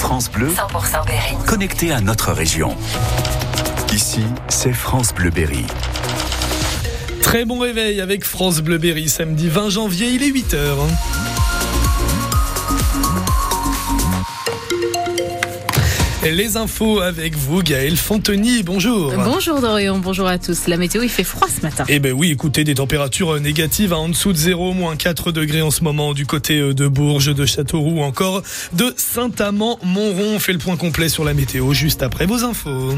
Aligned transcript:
France 0.00 0.30
Bleu, 0.30 0.48
100% 0.48 1.06
Berry. 1.06 1.36
connecté 1.46 1.92
à 1.92 2.00
notre 2.00 2.32
région. 2.32 2.74
Ici, 3.92 4.22
c'est 4.48 4.72
France 4.72 5.12
Bleu 5.12 5.28
Berry. 5.28 5.66
Très 7.20 7.44
bon 7.44 7.58
réveil 7.58 8.00
avec 8.00 8.24
France 8.24 8.60
Bleu 8.60 8.78
Berry, 8.78 9.10
samedi 9.10 9.50
20 9.50 9.68
janvier, 9.68 10.08
il 10.08 10.22
est 10.22 10.30
8h. 10.30 10.56
Les 16.22 16.58
infos 16.58 17.00
avec 17.00 17.34
vous, 17.34 17.62
Gaël 17.62 17.96
Fonteny, 17.96 18.62
bonjour. 18.62 19.10
Bonjour 19.24 19.62
Dorian, 19.62 19.98
bonjour 19.98 20.26
à 20.26 20.38
tous. 20.38 20.66
La 20.66 20.76
météo, 20.76 21.02
il 21.02 21.08
fait 21.08 21.24
froid 21.24 21.48
ce 21.48 21.62
matin. 21.62 21.84
Eh 21.88 21.98
ben 21.98 22.12
oui, 22.12 22.30
écoutez, 22.30 22.62
des 22.62 22.74
températures 22.74 23.40
négatives 23.40 23.94
à 23.94 23.96
en 23.96 24.10
dessous 24.10 24.34
de 24.34 24.36
0, 24.36 24.74
moins 24.74 24.96
4 24.96 25.32
degrés 25.32 25.62
en 25.62 25.70
ce 25.70 25.82
moment 25.82 26.12
du 26.12 26.26
côté 26.26 26.74
de 26.74 26.88
Bourges, 26.88 27.34
de 27.34 27.46
Châteauroux, 27.46 28.02
encore 28.02 28.42
de 28.74 28.92
Saint-Amand-Montrond. 28.98 30.34
On 30.34 30.38
fait 30.38 30.52
le 30.52 30.58
point 30.58 30.76
complet 30.76 31.08
sur 31.08 31.24
la 31.24 31.32
météo 31.32 31.72
juste 31.72 32.02
après 32.02 32.26
vos 32.26 32.44
infos. 32.44 32.94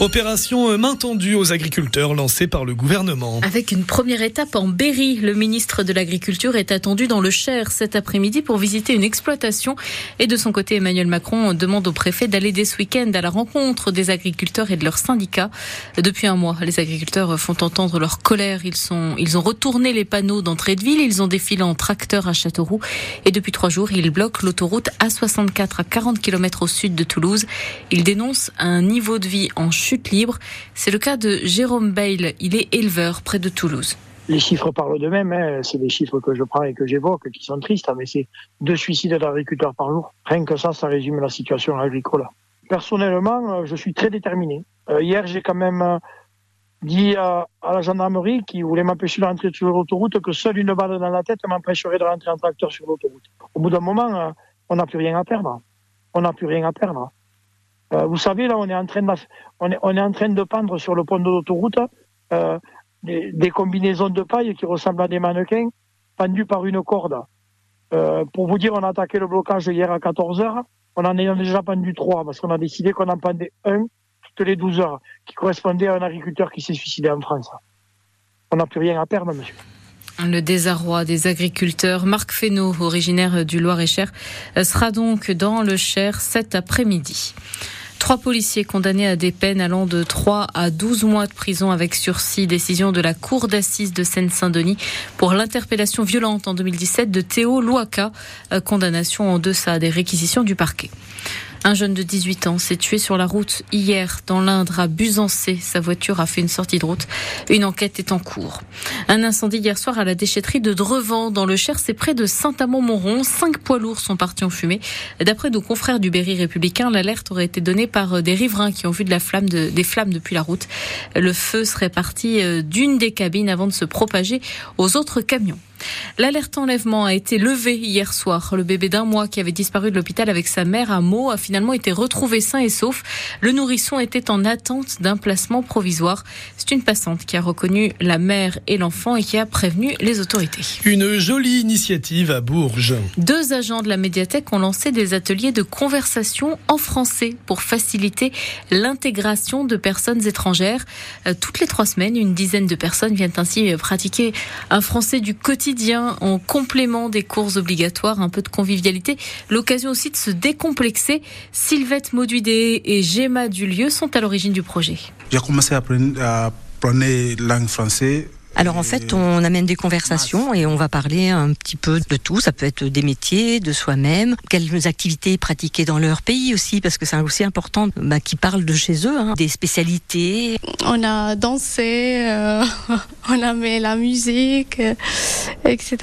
Opération 0.00 0.78
main 0.78 0.96
tendue 0.96 1.34
aux 1.34 1.52
agriculteurs 1.52 2.14
lancée 2.14 2.46
par 2.46 2.64
le 2.64 2.74
gouvernement. 2.74 3.38
Avec 3.42 3.70
une 3.70 3.84
première 3.84 4.22
étape 4.22 4.56
en 4.56 4.66
Berry, 4.66 5.16
le 5.16 5.34
ministre 5.34 5.82
de 5.82 5.92
l'Agriculture 5.92 6.56
est 6.56 6.72
attendu 6.72 7.06
dans 7.06 7.20
le 7.20 7.28
Cher 7.28 7.70
cet 7.70 7.96
après-midi 7.96 8.40
pour 8.40 8.56
visiter 8.56 8.94
une 8.94 9.04
exploitation. 9.04 9.76
Et 10.18 10.26
de 10.26 10.36
son 10.38 10.52
côté, 10.52 10.76
Emmanuel 10.76 11.06
Macron 11.06 11.52
demande 11.52 11.86
au 11.86 11.92
préfet 11.92 12.28
d'aller 12.28 12.50
dès 12.50 12.64
ce 12.64 12.78
week-end 12.78 13.10
à 13.12 13.20
la 13.20 13.28
rencontre 13.28 13.90
des 13.90 14.08
agriculteurs 14.08 14.70
et 14.70 14.78
de 14.78 14.84
leurs 14.84 14.96
syndicats. 14.96 15.50
Depuis 15.98 16.26
un 16.26 16.36
mois, 16.36 16.56
les 16.62 16.80
agriculteurs 16.80 17.38
font 17.38 17.56
entendre 17.60 17.98
leur 17.98 18.20
colère. 18.20 18.64
Ils, 18.64 18.76
sont, 18.76 19.14
ils 19.18 19.36
ont 19.36 19.42
retourné 19.42 19.92
les 19.92 20.06
panneaux 20.06 20.40
d'entrée 20.40 20.76
de 20.76 20.82
ville, 20.82 21.00
ils 21.00 21.20
ont 21.20 21.28
défilé 21.28 21.62
en 21.62 21.74
tracteur 21.74 22.26
à 22.26 22.32
Châteauroux. 22.32 22.80
Et 23.26 23.32
depuis 23.32 23.52
trois 23.52 23.68
jours, 23.68 23.92
ils 23.92 24.08
bloquent 24.08 24.46
l'autoroute 24.46 24.88
A64 24.98 25.68
à 25.76 25.84
40 25.84 26.20
km 26.20 26.62
au 26.62 26.66
sud 26.66 26.94
de 26.94 27.04
Toulouse. 27.04 27.44
Ils 27.90 28.02
dénoncent 28.02 28.50
un 28.58 28.80
niveau 28.80 29.18
de 29.18 29.28
vie 29.28 29.50
en 29.56 29.70
chute 29.70 29.89
C'est 30.74 30.90
le 30.90 30.98
cas 30.98 31.16
de 31.16 31.38
Jérôme 31.44 31.92
Bail. 31.92 32.34
Il 32.40 32.54
est 32.54 32.72
éleveur 32.74 33.22
près 33.22 33.38
de 33.38 33.48
Toulouse. 33.48 33.96
Les 34.28 34.38
chiffres 34.38 34.70
parlent 34.70 34.98
d'eux-mêmes. 34.98 35.32
Hein. 35.32 35.60
C'est 35.62 35.78
des 35.78 35.88
chiffres 35.88 36.20
que 36.20 36.34
je 36.34 36.44
prends 36.44 36.62
et 36.62 36.74
que 36.74 36.86
j'évoque, 36.86 37.30
qui 37.30 37.44
sont 37.44 37.58
tristes. 37.58 37.90
Mais 37.96 38.06
c'est 38.06 38.28
deux 38.60 38.76
suicides 38.76 39.14
d'agriculteurs 39.14 39.74
par 39.74 39.90
jour. 39.90 40.12
Rien 40.24 40.44
que 40.44 40.56
ça, 40.56 40.72
ça 40.72 40.86
résume 40.86 41.20
la 41.20 41.28
situation 41.28 41.78
agricole. 41.78 42.28
Personnellement, 42.68 43.64
je 43.64 43.74
suis 43.74 43.92
très 43.92 44.10
déterminé. 44.10 44.64
Euh, 44.88 45.02
hier, 45.02 45.26
j'ai 45.26 45.42
quand 45.42 45.54
même 45.54 45.82
euh, 45.82 45.98
dit 46.82 47.16
à, 47.16 47.46
à, 47.62 47.74
la 47.74 47.80
gendarmerie 47.80 48.42
qui 48.46 48.62
voulait 48.62 48.84
m'empêcher 48.84 49.20
de 49.20 49.26
rentrer 49.26 49.50
sur 49.52 49.68
l'autoroute 49.68 50.20
que 50.20 50.32
seule 50.32 50.58
une 50.58 50.74
balle 50.74 50.98
dans 50.98 51.10
la 51.10 51.22
tête 51.22 51.40
m'empêcherait 51.48 51.98
de 51.98 52.04
rentrer 52.04 52.30
en 52.30 52.36
tracteur 52.36 52.70
sur 52.70 52.86
l'autoroute. 52.86 53.24
Au 53.54 53.60
bout 53.60 53.70
d'un 53.70 53.80
moment, 53.80 54.14
euh, 54.14 54.30
on 54.68 54.76
n'a 54.76 54.86
plus 54.86 54.98
rien 54.98 55.18
à 55.18 55.24
perdre. 55.24 55.60
On 56.14 56.20
n'a 56.20 56.32
plus 56.32 56.46
rien 56.46 56.66
à 56.66 56.72
perdre. 56.72 57.10
Euh, 57.92 58.06
vous 58.06 58.16
savez, 58.16 58.46
là, 58.46 58.56
on 58.56 58.68
est 58.68 58.74
en 58.74 58.86
train 58.86 59.02
de, 59.02 59.12
on 59.58 59.70
est, 59.70 59.78
on 59.82 59.96
est 59.96 60.00
en 60.00 60.12
train 60.12 60.28
de 60.28 60.42
pendre 60.44 60.78
sur 60.78 60.94
le 60.94 61.04
pont 61.04 61.18
de 61.18 61.24
l'autoroute 61.24 61.78
euh, 62.32 62.58
des, 63.02 63.50
combinaisons 63.50 64.10
de 64.10 64.22
paille 64.22 64.54
qui 64.54 64.66
ressemblent 64.66 65.02
à 65.02 65.08
des 65.08 65.18
mannequins 65.18 65.68
pendus 66.16 66.46
par 66.46 66.64
une 66.66 66.82
corde. 66.82 67.20
Euh, 67.92 68.24
pour 68.32 68.46
vous 68.46 68.58
dire, 68.58 68.72
on 68.74 68.82
a 68.82 68.88
attaqué 68.88 69.18
le 69.18 69.26
blocage 69.26 69.66
hier 69.66 69.90
à 69.90 69.98
14 69.98 70.40
heures. 70.40 70.62
On 70.96 71.04
en 71.04 71.18
a 71.18 71.34
déjà 71.34 71.62
pendu 71.62 71.94
trois 71.94 72.24
parce 72.24 72.40
qu'on 72.40 72.50
a 72.50 72.58
décidé 72.58 72.92
qu'on 72.92 73.08
en 73.08 73.16
pendait 73.16 73.52
un 73.64 73.86
toutes 74.36 74.46
les 74.46 74.56
12 74.56 74.80
heures, 74.80 75.00
qui 75.26 75.34
correspondait 75.34 75.88
à 75.88 75.94
un 75.94 76.02
agriculteur 76.02 76.52
qui 76.52 76.60
s'est 76.60 76.74
suicidé 76.74 77.10
en 77.10 77.20
France. 77.20 77.50
On 78.52 78.56
n'a 78.56 78.66
plus 78.66 78.80
rien 78.80 79.00
à 79.00 79.06
perdre, 79.06 79.32
monsieur. 79.34 79.54
Le 80.22 80.40
désarroi 80.40 81.04
des 81.04 81.26
agriculteurs. 81.26 82.04
Marc 82.04 82.30
Fesneau, 82.30 82.74
originaire 82.80 83.44
du 83.44 83.58
Loir-et-Cher, 83.58 84.12
sera 84.62 84.90
donc 84.90 85.30
dans 85.30 85.62
le 85.62 85.76
Cher 85.76 86.20
cet 86.20 86.54
après-midi. 86.54 87.34
Trois 88.00 88.16
policiers 88.18 88.64
condamnés 88.64 89.06
à 89.06 89.14
des 89.14 89.30
peines 89.30 89.60
allant 89.60 89.86
de 89.86 90.02
3 90.02 90.48
à 90.54 90.70
12 90.70 91.04
mois 91.04 91.26
de 91.26 91.32
prison 91.32 91.70
avec 91.70 91.94
sursis. 91.94 92.48
Décision 92.48 92.90
de 92.90 93.00
la 93.00 93.14
Cour 93.14 93.46
d'assises 93.46 93.92
de 93.92 94.02
Seine-Saint-Denis 94.02 94.78
pour 95.16 95.34
l'interpellation 95.34 96.02
violente 96.02 96.48
en 96.48 96.54
2017 96.54 97.10
de 97.12 97.20
Théo 97.20 97.60
Louaka. 97.60 98.10
Condamnation 98.64 99.30
en 99.30 99.38
deçà 99.38 99.78
des 99.78 99.90
réquisitions 99.90 100.42
du 100.42 100.56
parquet. 100.56 100.90
Un 101.62 101.74
jeune 101.74 101.92
de 101.92 102.02
18 102.02 102.46
ans 102.46 102.58
s'est 102.58 102.78
tué 102.78 102.96
sur 102.96 103.18
la 103.18 103.26
route 103.26 103.62
hier 103.70 104.20
dans 104.26 104.40
l'Indre 104.40 104.80
à 104.80 104.86
Busancé. 104.86 105.58
Sa 105.60 105.78
voiture 105.78 106.18
a 106.18 106.24
fait 106.24 106.40
une 106.40 106.48
sortie 106.48 106.78
de 106.78 106.86
route. 106.86 107.06
Une 107.50 107.66
enquête 107.66 107.98
est 107.98 108.12
en 108.12 108.18
cours. 108.18 108.62
Un 109.08 109.22
incendie 109.22 109.58
hier 109.58 109.76
soir 109.76 109.98
à 109.98 110.04
la 110.04 110.14
déchetterie 110.14 110.62
de 110.62 110.72
Drevant 110.72 111.30
dans 111.30 111.44
le 111.44 111.56
Cher, 111.56 111.78
c'est 111.78 111.92
près 111.92 112.14
de 112.14 112.24
Saint-Amand-Montrond. 112.24 113.24
Cinq 113.24 113.58
poids 113.58 113.78
lourds 113.78 114.00
sont 114.00 114.16
partis 114.16 114.44
en 114.44 114.50
fumée. 114.50 114.80
D'après 115.20 115.50
nos 115.50 115.60
confrères 115.60 116.00
du 116.00 116.10
Berry 116.10 116.34
républicain, 116.34 116.88
l'alerte 116.88 117.30
aurait 117.30 117.44
été 117.44 117.60
donnée 117.60 117.86
par 117.86 118.22
des 118.22 118.34
riverains 118.34 118.72
qui 118.72 118.86
ont 118.86 118.90
vu 118.90 119.04
des 119.04 119.18
flammes 119.18 120.12
depuis 120.12 120.34
la 120.34 120.42
route. 120.42 120.66
Le 121.14 121.32
feu 121.34 121.66
serait 121.66 121.90
parti 121.90 122.40
d'une 122.62 122.96
des 122.96 123.12
cabines 123.12 123.50
avant 123.50 123.66
de 123.66 123.72
se 123.72 123.84
propager 123.84 124.40
aux 124.78 124.96
autres 124.96 125.20
camions. 125.20 125.58
L'alerte 126.18 126.58
enlèvement 126.58 127.04
a 127.04 127.14
été 127.14 127.38
levée 127.38 127.76
hier 127.76 128.12
soir. 128.12 128.54
Le 128.56 128.62
bébé 128.62 128.88
d'un 128.88 129.04
mois 129.04 129.28
qui 129.28 129.40
avait 129.40 129.52
disparu 129.52 129.90
de 129.90 129.96
l'hôpital 129.96 130.28
avec 130.28 130.48
sa 130.48 130.64
mère 130.64 130.90
à 130.90 131.00
Meaux 131.00 131.30
a 131.30 131.36
finalement 131.36 131.72
été 131.72 131.92
retrouvé 131.92 132.40
sain 132.40 132.58
et 132.58 132.68
sauf. 132.68 133.02
Le 133.40 133.52
nourrisson 133.52 133.98
était 133.98 134.30
en 134.30 134.44
attente 134.44 135.00
d'un 135.00 135.16
placement 135.16 135.62
provisoire. 135.62 136.24
C'est 136.56 136.72
une 136.72 136.82
passante 136.82 137.24
qui 137.24 137.36
a 137.36 137.40
reconnu 137.40 137.92
la 138.00 138.18
mère 138.18 138.58
et 138.66 138.76
l'enfant 138.76 139.16
et 139.16 139.22
qui 139.22 139.38
a 139.38 139.46
prévenu 139.46 139.94
les 140.00 140.20
autorités. 140.20 140.62
Une 140.84 141.18
jolie 141.18 141.60
initiative 141.60 142.30
à 142.30 142.40
Bourges. 142.40 142.96
Deux 143.16 143.52
agents 143.52 143.82
de 143.82 143.88
la 143.88 143.96
médiathèque 143.96 144.52
ont 144.52 144.58
lancé 144.58 144.92
des 144.92 145.14
ateliers 145.14 145.52
de 145.52 145.62
conversation 145.62 146.58
en 146.68 146.76
français 146.76 147.36
pour 147.46 147.62
faciliter 147.62 148.32
l'intégration 148.70 149.64
de 149.64 149.76
personnes 149.76 150.26
étrangères. 150.26 150.84
Toutes 151.40 151.60
les 151.60 151.66
trois 151.66 151.86
semaines, 151.86 152.16
une 152.16 152.34
dizaine 152.34 152.66
de 152.66 152.74
personnes 152.74 153.14
viennent 153.14 153.32
ainsi 153.36 153.74
pratiquer 153.76 154.32
un 154.70 154.80
français 154.80 155.20
du 155.20 155.34
quotidien 155.34 155.69
en 156.20 156.38
complément 156.38 157.08
des 157.08 157.22
cours 157.22 157.56
obligatoires, 157.56 158.20
un 158.20 158.28
peu 158.28 158.42
de 158.42 158.48
convivialité, 158.48 159.16
l'occasion 159.48 159.90
aussi 159.90 160.10
de 160.10 160.16
se 160.16 160.30
décomplexer. 160.30 161.22
Sylvette 161.52 162.12
Mauduidé 162.12 162.82
et 162.84 163.02
Gemma 163.02 163.48
Dulieu 163.48 163.90
sont 163.90 164.14
à 164.16 164.20
l'origine 164.20 164.52
du 164.52 164.62
projet. 164.62 164.98
J'ai 165.30 165.38
commencé 165.38 165.74
à 165.74 165.78
apprendre, 165.78 166.20
à 166.20 166.46
apprendre 166.46 167.04
langue 167.38 167.68
française 167.68 168.24
alors 168.56 168.76
en 168.76 168.82
fait, 168.82 169.12
on 169.12 169.42
amène 169.42 169.64
des 169.64 169.76
conversations 169.76 170.52
et 170.52 170.66
on 170.66 170.76
va 170.76 170.88
parler 170.88 171.30
un 171.30 171.52
petit 171.54 171.76
peu 171.76 172.00
de 172.08 172.16
tout. 172.16 172.40
Ça 172.40 172.52
peut 172.52 172.66
être 172.66 172.84
des 172.84 173.02
métiers, 173.02 173.60
de 173.60 173.72
soi-même, 173.72 174.36
quelles 174.48 174.86
activités 174.86 175.38
pratiquées 175.38 175.84
dans 175.84 175.98
leur 175.98 176.20
pays 176.20 176.52
aussi, 176.52 176.80
parce 176.80 176.98
que 176.98 177.06
c'est 177.06 177.16
aussi 177.16 177.44
important 177.44 177.88
bah, 177.96 178.20
qu'ils 178.20 178.38
parlent 178.38 178.64
de 178.64 178.74
chez 178.74 179.06
eux, 179.06 179.18
hein, 179.18 179.34
des 179.36 179.48
spécialités. 179.48 180.58
On 180.84 181.02
a 181.04 181.36
dansé, 181.36 182.26
euh, 182.28 182.64
on 183.28 183.42
a 183.42 183.54
mis 183.54 183.78
la 183.78 183.96
musique, 183.96 184.80
euh, 184.80 184.94
etc. 185.64 185.96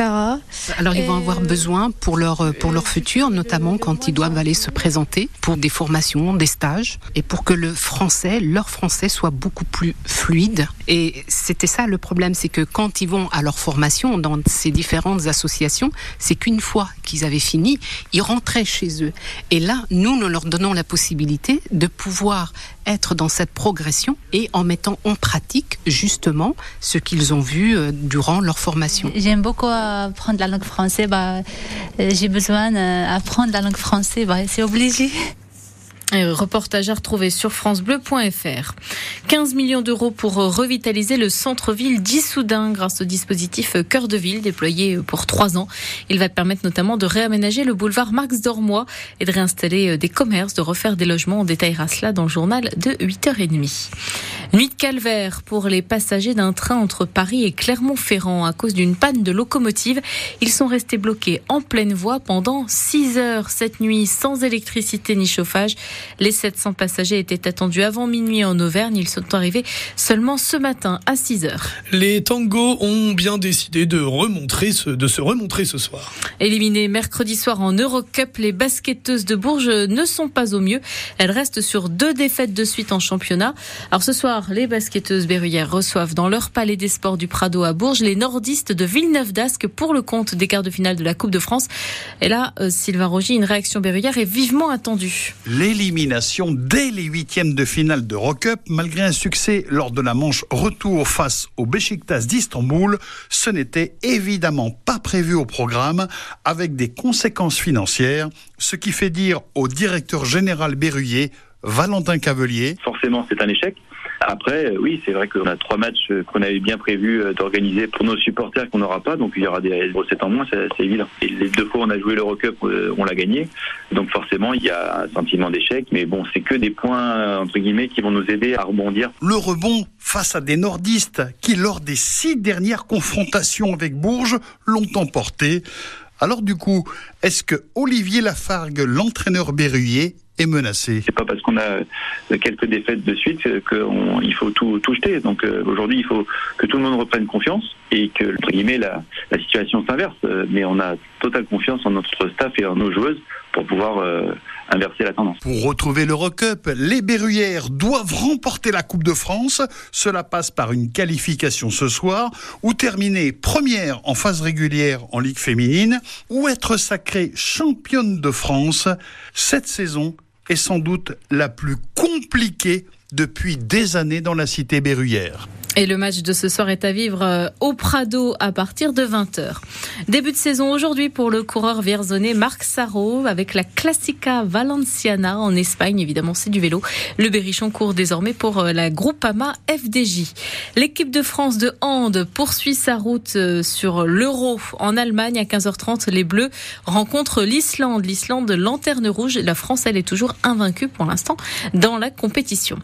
Alors 0.77 0.95
ils 0.95 1.05
vont 1.05 1.17
avoir 1.17 1.41
besoin 1.41 1.91
pour 1.91 2.17
leur 2.17 2.53
pour 2.59 2.71
leur 2.71 2.87
futur, 2.87 3.29
notamment 3.29 3.77
quand 3.77 4.07
ils 4.07 4.13
doivent 4.13 4.37
aller 4.37 4.53
se 4.53 4.71
présenter 4.71 5.29
pour 5.41 5.57
des 5.57 5.69
formations, 5.69 6.33
des 6.33 6.45
stages, 6.45 6.99
et 7.15 7.21
pour 7.21 7.43
que 7.43 7.53
le 7.53 7.73
français, 7.73 8.39
leur 8.39 8.69
français, 8.69 9.09
soit 9.09 9.31
beaucoup 9.31 9.65
plus 9.65 9.95
fluide. 10.05 10.67
Et 10.87 11.23
c'était 11.27 11.67
ça 11.67 11.85
le 11.87 11.97
problème 11.97 12.33
c'est 12.37 12.49
que 12.49 12.61
quand 12.61 13.01
ils 13.01 13.09
vont 13.09 13.27
à 13.29 13.41
leur 13.41 13.57
formation 13.57 14.19
dans 14.19 14.37
ces 14.45 14.69
différentes 14.69 15.25
associations, 15.25 15.91
c'est 16.19 16.35
qu'une 16.35 16.61
fois 16.61 16.87
qu'ils 17.03 17.25
avaient 17.25 17.39
fini, 17.39 17.79
ils 18.13 18.21
rentraient 18.21 18.63
chez 18.63 19.03
eux. 19.03 19.13
Et 19.49 19.59
là, 19.59 19.77
nous, 19.89 20.15
nous 20.19 20.27
leur 20.27 20.45
donnons 20.45 20.73
la 20.73 20.83
possibilité 20.83 21.61
de 21.71 21.87
pouvoir 21.87 22.53
être 22.85 23.15
dans 23.15 23.27
cette 23.27 23.49
progression 23.49 24.15
et 24.33 24.49
en 24.53 24.63
mettant 24.63 24.99
en 25.03 25.15
pratique 25.15 25.79
justement 25.87 26.55
ce 26.79 26.99
qu'ils 26.99 27.33
ont 27.33 27.39
vu 27.39 27.75
durant 27.91 28.39
leur 28.39 28.59
formation. 28.59 29.11
J'aime 29.15 29.41
beaucoup 29.41 29.67
apprendre 29.67 30.39
la 30.39 30.47
langue 30.47 30.63
française. 30.63 31.09
Bah, 31.09 31.41
j'ai 31.97 32.29
besoin 32.29 32.71
d'apprendre 32.71 33.51
la 33.51 33.61
langue 33.61 33.77
française. 33.77 34.27
Bah, 34.27 34.47
c'est 34.47 34.63
obligé. 34.63 35.09
Reportage 36.13 36.89
à 36.89 36.94
retrouver 36.94 37.30
sur 37.30 37.51
francebleu.fr. 37.51 38.74
15 39.27 39.56
millions 39.56 39.81
d'euros 39.81 40.09
pour 40.09 40.36
revitaliser 40.36 41.18
le 41.18 41.27
centre-ville 41.27 42.01
d'Issoudun 42.01 42.71
grâce 42.71 43.01
au 43.01 43.04
dispositif 43.04 43.75
Cœur 43.89 44.07
de 44.07 44.15
Ville 44.15 44.42
déployé 44.42 44.98
pour 44.98 45.25
trois 45.25 45.57
ans. 45.57 45.68
Il 46.09 46.18
va 46.18 46.30
permettre 46.30 46.62
notamment 46.63 46.95
de 46.95 47.06
réaménager 47.06 47.65
le 47.65 47.74
boulevard 47.74 48.13
Marx 48.13 48.39
d'Ormois 48.39 48.86
et 49.19 49.25
de 49.25 49.31
réinstaller 49.33 49.98
des 49.98 50.07
commerces, 50.07 50.54
de 50.54 50.62
refaire 50.62 50.95
des 50.95 51.04
logements. 51.04 51.42
On 51.42 51.45
détaillera 51.45 51.89
cela 51.89 52.13
dans 52.13 52.24
le 52.24 52.30
journal 52.30 52.69
de 52.77 52.92
8h30. 52.92 53.89
Nuit 54.53 54.69
de 54.69 54.74
calvaire 54.74 55.42
pour 55.44 55.68
les 55.68 55.81
passagers 55.81 56.33
d'un 56.33 56.53
train 56.53 56.77
entre 56.77 57.03
Paris 57.03 57.44
et 57.44 57.51
Clermont-Ferrand 57.51 58.45
à 58.45 58.53
cause 58.53 58.74
d'une 58.74 58.95
panne 58.95 59.24
de 59.24 59.31
locomotive. 59.33 60.01
Ils 60.39 60.51
sont 60.51 60.68
restés 60.68 60.98
bloqués 60.98 61.42
en 61.50 61.60
pleine 61.60 61.94
voie 61.94 62.21
pendant 62.21 62.65
6 62.65 63.18
heures 63.18 63.50
cette 63.50 63.81
nuit 63.81 64.07
sans 64.07 64.44
électricité 64.45 65.18
ni 65.18 65.27
chauffage. 65.27 65.75
Les 66.19 66.31
700 66.31 66.73
passagers 66.73 67.19
étaient 67.19 67.47
attendus 67.47 67.83
avant 67.83 68.07
minuit 68.07 68.44
en 68.44 68.59
Auvergne. 68.59 68.97
Ils 68.97 69.09
sont 69.09 69.33
arrivés 69.33 69.63
seulement 69.95 70.38
ce 70.38 70.57
matin 70.57 70.99
à 71.05 71.15
6 71.15 71.45
heures. 71.45 71.67
Les 71.91 72.23
tangos 72.23 72.77
ont 72.79 73.13
bien 73.13 73.38
décidé 73.38 73.85
de, 73.85 73.99
remontrer 73.99 74.71
ce, 74.71 74.89
de 74.89 75.07
se 75.07 75.21
remontrer 75.21 75.65
ce 75.65 75.77
soir. 75.77 76.13
Éliminées 76.39 76.88
mercredi 76.88 77.35
soir 77.35 77.61
en 77.61 77.73
Eurocup, 77.73 78.38
les 78.38 78.51
basketteuses 78.51 79.25
de 79.25 79.35
Bourges 79.35 79.69
ne 79.69 80.05
sont 80.05 80.29
pas 80.29 80.53
au 80.53 80.59
mieux. 80.59 80.81
Elles 81.17 81.31
restent 81.31 81.61
sur 81.61 81.89
deux 81.89 82.13
défaites 82.13 82.53
de 82.53 82.63
suite 82.63 82.91
en 82.91 83.00
championnat. 83.00 83.53
Alors 83.91 84.03
ce 84.03 84.13
soir, 84.13 84.47
les 84.51 84.67
basketteuses 84.67 85.27
berruyères 85.27 85.71
reçoivent 85.71 86.13
dans 86.13 86.29
leur 86.29 86.50
palais 86.50 86.75
des 86.75 86.88
sports 86.88 87.17
du 87.17 87.27
Prado 87.27 87.63
à 87.63 87.73
Bourges 87.73 88.01
les 88.01 88.15
nordistes 88.15 88.71
de 88.71 88.85
Villeneuve 88.85 89.33
d'Ascq 89.33 89.67
pour 89.67 89.93
le 89.93 90.01
compte 90.01 90.35
des 90.35 90.47
quarts 90.47 90.63
de 90.63 90.69
finale 90.69 90.95
de 90.95 91.03
la 91.03 91.13
Coupe 91.13 91.31
de 91.31 91.39
France. 91.39 91.67
Et 92.21 92.29
là, 92.29 92.53
euh, 92.59 92.69
Sylvain 92.69 93.05
Rogy, 93.05 93.35
une 93.35 93.45
réaction 93.45 93.79
berruyère 93.79 94.17
est 94.17 94.25
vivement 94.25 94.69
attendue. 94.69 95.35
Dès 95.92 96.92
les 96.92 97.04
huitièmes 97.04 97.54
de 97.54 97.63
finale 97.63 98.06
de 98.07 98.18
Cup, 98.39 98.60
malgré 98.68 99.04
un 99.04 99.12
succès 99.12 99.66
lors 99.69 99.92
de 99.92 100.01
la 100.01 100.13
manche 100.13 100.44
retour 100.51 101.07
face 101.07 101.48
au 101.56 101.66
Besiktas 101.66 102.25
d'Istanbul, 102.28 102.98
ce 103.30 103.50
n'était 103.50 103.95
évidemment 104.04 104.72
pas 104.72 105.00
prévu 105.00 105.34
au 105.34 105.45
programme 105.45 106.07
avec 106.44 106.75
des 106.75 106.89
conséquences 106.89 107.60
financières, 107.60 108.30
ce 108.57 108.75
qui 108.75 108.92
fait 108.92 109.10
dire 109.10 109.42
au 109.56 109.68
directeur 109.68 110.25
général 110.25 110.75
berruyer 110.75 111.31
Valentin 111.63 112.18
Cavelier. 112.19 112.75
Forcément, 112.84 113.25
c'est 113.30 113.42
un 113.42 113.48
échec. 113.48 113.75
Après, 114.19 114.73
euh, 114.73 114.77
oui, 114.79 115.01
c'est 115.05 115.11
vrai 115.11 115.27
qu'on 115.27 115.45
a 115.45 115.55
trois 115.57 115.77
matchs 115.77 116.09
euh, 116.09 116.23
qu'on 116.23 116.41
avait 116.41 116.59
bien 116.59 116.77
prévu 116.77 117.21
euh, 117.21 117.33
d'organiser 117.33 117.87
pour 117.87 118.05
nos 118.05 118.17
supporters 118.17 118.69
qu'on 118.69 118.79
n'aura 118.79 119.01
pas, 119.01 119.15
donc 119.15 119.33
il 119.35 119.43
y 119.43 119.47
aura 119.47 119.61
des 119.61 119.91
recettes 119.93 120.23
en 120.23 120.29
moins, 120.29 120.45
c'est 120.51 120.83
évident. 120.83 121.07
Les 121.21 121.49
deux 121.49 121.65
fois 121.65 121.81
on 121.83 121.89
a 121.89 121.99
joué 121.99 122.15
l'Eurocup, 122.15 122.57
on 122.61 123.03
l'a 123.03 123.15
gagné, 123.15 123.47
donc 123.91 124.09
forcément 124.09 124.53
il 124.53 124.63
y 124.63 124.69
a 124.69 125.03
un 125.03 125.07
sentiment 125.09 125.49
d'échec, 125.49 125.87
mais 125.91 126.05
bon, 126.05 126.23
c'est 126.33 126.41
que 126.41 126.55
des 126.55 126.71
points 126.71 127.37
entre 127.39 127.59
guillemets 127.59 127.87
qui 127.87 128.01
vont 128.01 128.11
nous 128.11 128.25
aider 128.29 128.55
à 128.55 128.63
rebondir. 128.63 129.11
Le 129.21 129.35
rebond 129.35 129.85
face 129.97 130.35
à 130.35 130.41
des 130.41 130.57
nordistes 130.57 131.21
qui, 131.41 131.55
lors 131.55 131.79
des 131.79 131.95
six 131.95 132.37
dernières 132.37 132.85
confrontations 132.85 133.73
avec 133.73 133.95
Bourges, 133.95 134.37
l'ont 134.65 134.87
emporté. 134.95 135.63
Alors 136.19 136.41
du 136.41 136.55
coup, 136.55 136.83
est-ce 137.21 137.43
que 137.43 137.55
Olivier 137.75 138.21
Lafargue, 138.21 138.79
l'entraîneur 138.79 139.53
berruyer, 139.53 140.15
est 140.38 140.45
menacé. 140.45 141.01
C'est 141.06 141.16
pas 141.16 141.25
parce 141.25 141.42
qu'on 141.42 141.57
a 141.57 141.80
quelques 142.38 142.66
défaites 142.66 143.04
de 143.04 143.16
suite 143.16 143.42
qu'il 143.42 144.34
faut 144.36 144.51
tout, 144.51 144.80
tout 144.80 144.94
jeter. 144.94 145.19
Donc 145.19 145.44
euh, 145.44 145.63
aujourd'hui, 145.66 146.00
il 146.00 146.06
faut 146.06 146.25
que 146.57 146.66
tout 146.66 146.78
le 146.78 146.84
monde 146.84 147.00
reprenne 147.00 147.25
confiance 147.25 147.63
et 147.92 148.10
que, 148.10 148.34
entre 148.34 148.50
guillemets, 148.50 148.78
la, 148.78 149.04
la 149.31 149.39
situation 149.39 149.86
s'inverse. 149.88 150.16
Euh, 150.25 150.45
mais 150.50 150.66
on 150.66 150.80
a 150.80 150.95
totale 151.19 151.45
confiance 151.45 151.86
en 151.86 151.92
notre 151.92 152.30
staff 152.30 152.54
et 152.57 152.66
en 152.66 152.75
nos 152.75 152.92
joueuses 152.92 153.19
pour 153.54 153.66
pouvoir 153.66 153.98
euh, 153.98 154.34
inverser 154.69 155.04
la 155.04 155.13
tendance. 155.13 155.39
Pour 155.39 155.63
retrouver 155.63 156.06
l'Eurocup, 156.06 156.69
les 156.75 157.01
Berruyères 157.01 157.69
doivent 157.69 158.13
remporter 158.13 158.72
la 158.72 158.84
Coupe 158.84 159.04
de 159.04 159.13
France. 159.13 159.62
Cela 159.92 160.24
passe 160.24 160.51
par 160.51 160.72
une 160.74 160.92
qualification 160.92 161.69
ce 161.69 161.88
soir 161.88 162.30
ou 162.62 162.74
terminer 162.74 163.31
première 163.31 164.00
en 164.07 164.13
phase 164.13 164.42
régulière 164.42 165.00
en 165.12 165.19
Ligue 165.19 165.39
féminine 165.39 166.00
ou 166.30 166.48
être 166.48 166.78
sacrée 166.78 167.31
championne 167.36 168.22
de 168.22 168.31
France 168.31 168.88
cette 169.34 169.68
saison 169.68 170.16
est 170.49 170.55
sans 170.55 170.79
doute 170.79 171.13
la 171.31 171.49
plus 171.49 171.77
compliquée 171.95 172.85
depuis 173.11 173.57
des 173.57 173.95
années 173.95 174.21
dans 174.21 174.33
la 174.33 174.47
cité 174.47 174.81
berruyère. 174.81 175.47
Et 175.79 175.85
le 175.85 175.95
match 175.95 176.24
de 176.24 176.33
ce 176.33 176.50
soir 176.50 176.71
est 176.71 176.83
à 176.85 176.91
vivre 176.91 177.21
euh, 177.21 177.50
au 177.59 177.74
Prado 177.74 178.33
à 178.39 178.51
partir 178.51 178.94
de 178.94 179.06
20h. 179.06 179.57
Début 180.07 180.31
de 180.31 180.35
saison 180.35 180.71
aujourd'hui 180.71 181.09
pour 181.09 181.29
le 181.29 181.44
coureur 181.44 181.83
vierzonais 181.83 182.33
Marc 182.33 182.63
Sarro 182.63 183.27
avec 183.27 183.53
la 183.53 183.63
Classica 183.63 184.44
Valenciana 184.44 185.38
en 185.38 185.56
Espagne. 185.56 186.00
Évidemment, 186.00 186.33
c'est 186.33 186.50
du 186.50 186.59
vélo. 186.59 186.81
Le 187.19 187.29
Berrichon 187.29 187.69
court 187.69 187.94
désormais 187.94 188.33
pour 188.33 188.57
euh, 188.57 188.74
la 188.74 188.89
Groupama 188.89 189.53
FDJ. 189.69 190.33
L'équipe 190.75 191.12
de 191.12 191.21
France 191.21 191.59
de 191.59 191.71
hand 191.81 192.25
poursuit 192.33 192.74
sa 192.74 192.95
route 192.95 193.33
euh, 193.35 193.62
sur 193.62 194.07
l'Euro 194.07 194.59
en 194.79 194.97
Allemagne 194.97 195.38
à 195.38 195.44
15h30. 195.44 196.09
Les 196.09 196.24
Bleus 196.24 196.50
rencontrent 196.88 197.44
l'Islande. 197.44 198.03
L'Islande, 198.03 198.50
lanterne 198.50 199.09
rouge. 199.09 199.38
La 199.38 199.53
France, 199.53 199.83
elle 199.85 199.97
est 199.97 200.07
toujours 200.07 200.33
invaincue 200.41 200.88
pour 200.88 201.06
l'instant 201.06 201.38
dans 201.75 202.00
la 202.00 202.09
compétition. 202.09 202.79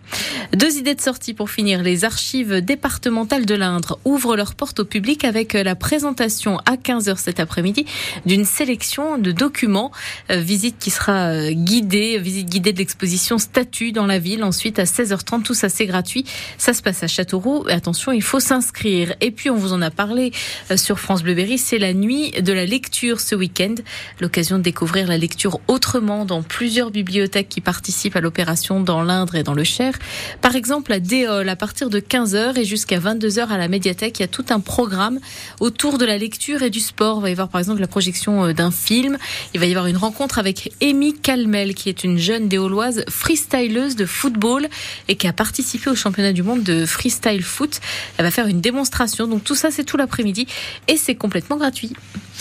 Deux 0.54 0.78
idées 0.78 0.94
de 0.94 1.02
sortie 1.02 1.34
pour 1.34 1.50
finir. 1.50 1.82
Les 1.82 2.06
archives 2.06 2.62
des 2.62 2.83
départementales 2.84 3.46
de 3.46 3.56
l'Indre 3.56 3.98
ouvrent 4.04 4.36
leurs 4.36 4.56
portes 4.56 4.82
au 4.82 4.84
public 4.84 5.24
avec 5.24 5.54
la 5.54 5.74
présentation 5.74 6.58
à 6.66 6.76
15h 6.76 7.16
cet 7.16 7.40
après-midi 7.40 7.86
d'une 8.26 8.44
sélection 8.44 9.18
de 9.18 9.32
documents. 9.32 9.94
Euh, 10.30 10.42
visite 10.42 10.76
qui 10.80 10.90
sera 10.92 11.30
euh, 11.30 11.52
guidée, 11.52 12.18
visite 12.18 12.50
guidée 12.50 12.74
de 12.74 12.80
l'exposition 12.80 13.38
Statut 13.38 13.94
dans 13.94 14.06
la 14.06 14.20
ville. 14.20 14.44
Ensuite, 14.44 14.80
à 14.80 14.84
16h30, 14.84 15.44
tout 15.44 15.54
ça 15.54 15.70
c'est 15.70 15.86
gratuit. 15.86 16.26
Ça 16.58 16.74
se 16.74 16.82
passe 16.82 17.04
à 17.04 17.08
Châteauroux. 17.08 17.64
Attention, 17.70 18.12
il 18.12 18.22
faut 18.22 18.42
s'inscrire. 18.42 19.16
Et 19.22 19.32
puis, 19.32 19.50
on 19.50 19.56
vous 19.56 19.72
en 19.72 19.82
a 19.82 19.90
parlé 19.90 20.34
euh, 20.70 20.76
sur 20.76 21.00
France 21.00 21.24
Bleu 21.24 21.36
Berry, 21.36 21.58
c'est 21.58 21.80
la 21.80 21.94
nuit 21.94 22.32
de 22.32 22.52
la 22.52 22.66
lecture 22.66 23.22
ce 23.22 23.34
week-end. 23.34 23.76
L'occasion 24.20 24.58
de 24.58 24.64
découvrir 24.64 25.08
la 25.08 25.18
lecture 25.18 25.62
autrement 25.70 26.26
dans 26.26 26.44
plusieurs 26.44 26.92
bibliothèques 26.92 27.48
qui 27.48 27.62
participent 27.62 28.18
à 28.18 28.22
l'opération 28.22 28.82
dans 28.82 29.04
l'Indre 29.04 29.36
et 29.36 29.44
dans 29.44 29.54
le 29.54 29.64
Cher. 29.64 29.94
Par 30.42 30.58
exemple, 30.58 30.92
à 30.92 31.00
Déol, 31.00 31.48
à 31.48 31.56
partir 31.56 31.90
de 31.90 32.02
15h 32.02 32.60
et 32.60 32.73
jusqu'à 32.74 32.98
22h 32.98 33.50
à 33.50 33.58
la 33.60 33.68
médiathèque. 33.68 34.18
Il 34.20 34.24
y 34.24 34.26
a 34.26 34.28
tout 34.28 34.46
un 34.50 34.60
programme 34.60 35.20
autour 35.60 36.00
de 36.00 36.06
la 36.06 36.18
lecture 36.18 36.64
et 36.64 36.72
du 36.72 36.80
sport. 36.80 37.20
Il 37.20 37.22
va 37.22 37.30
y 37.30 37.32
avoir 37.34 37.50
par 37.50 37.60
exemple 37.60 37.82
la 37.82 37.88
projection 37.88 38.46
euh, 38.46 38.54
d'un 38.54 38.72
film. 38.72 39.20
Il 39.54 39.60
va 39.60 39.68
y 39.68 39.70
avoir 39.70 39.86
une 39.86 39.98
rencontre 39.98 40.40
avec 40.40 40.74
Amy 40.82 41.14
Calmel, 41.14 41.76
qui 41.76 41.90
est 41.90 42.04
une 42.04 42.18
jeune 42.18 42.48
déoloise 42.48 43.06
freestyleuse 43.08 43.96
de 43.96 44.08
football 44.08 44.68
et 45.08 45.16
qui 45.16 45.28
a 45.28 45.34
participé 45.34 45.92
au 45.92 45.96
championnat 45.96 46.34
du 46.34 46.42
monde 46.42 46.64
de 46.64 46.88
freestyle 46.88 47.44
foot. 47.44 47.80
Elle 48.18 48.26
va 48.26 48.32
faire 48.32 48.48
une 48.48 48.60
démonstration. 48.60 49.28
Donc 49.28 49.44
tout 49.44 49.56
ça, 49.56 49.70
c'est 49.70 49.84
tout 49.84 49.98
l'après-midi 49.98 50.48
et 50.88 50.98
c'est 50.98 51.16
complètement 51.16 51.58
gratuit. 51.58 51.94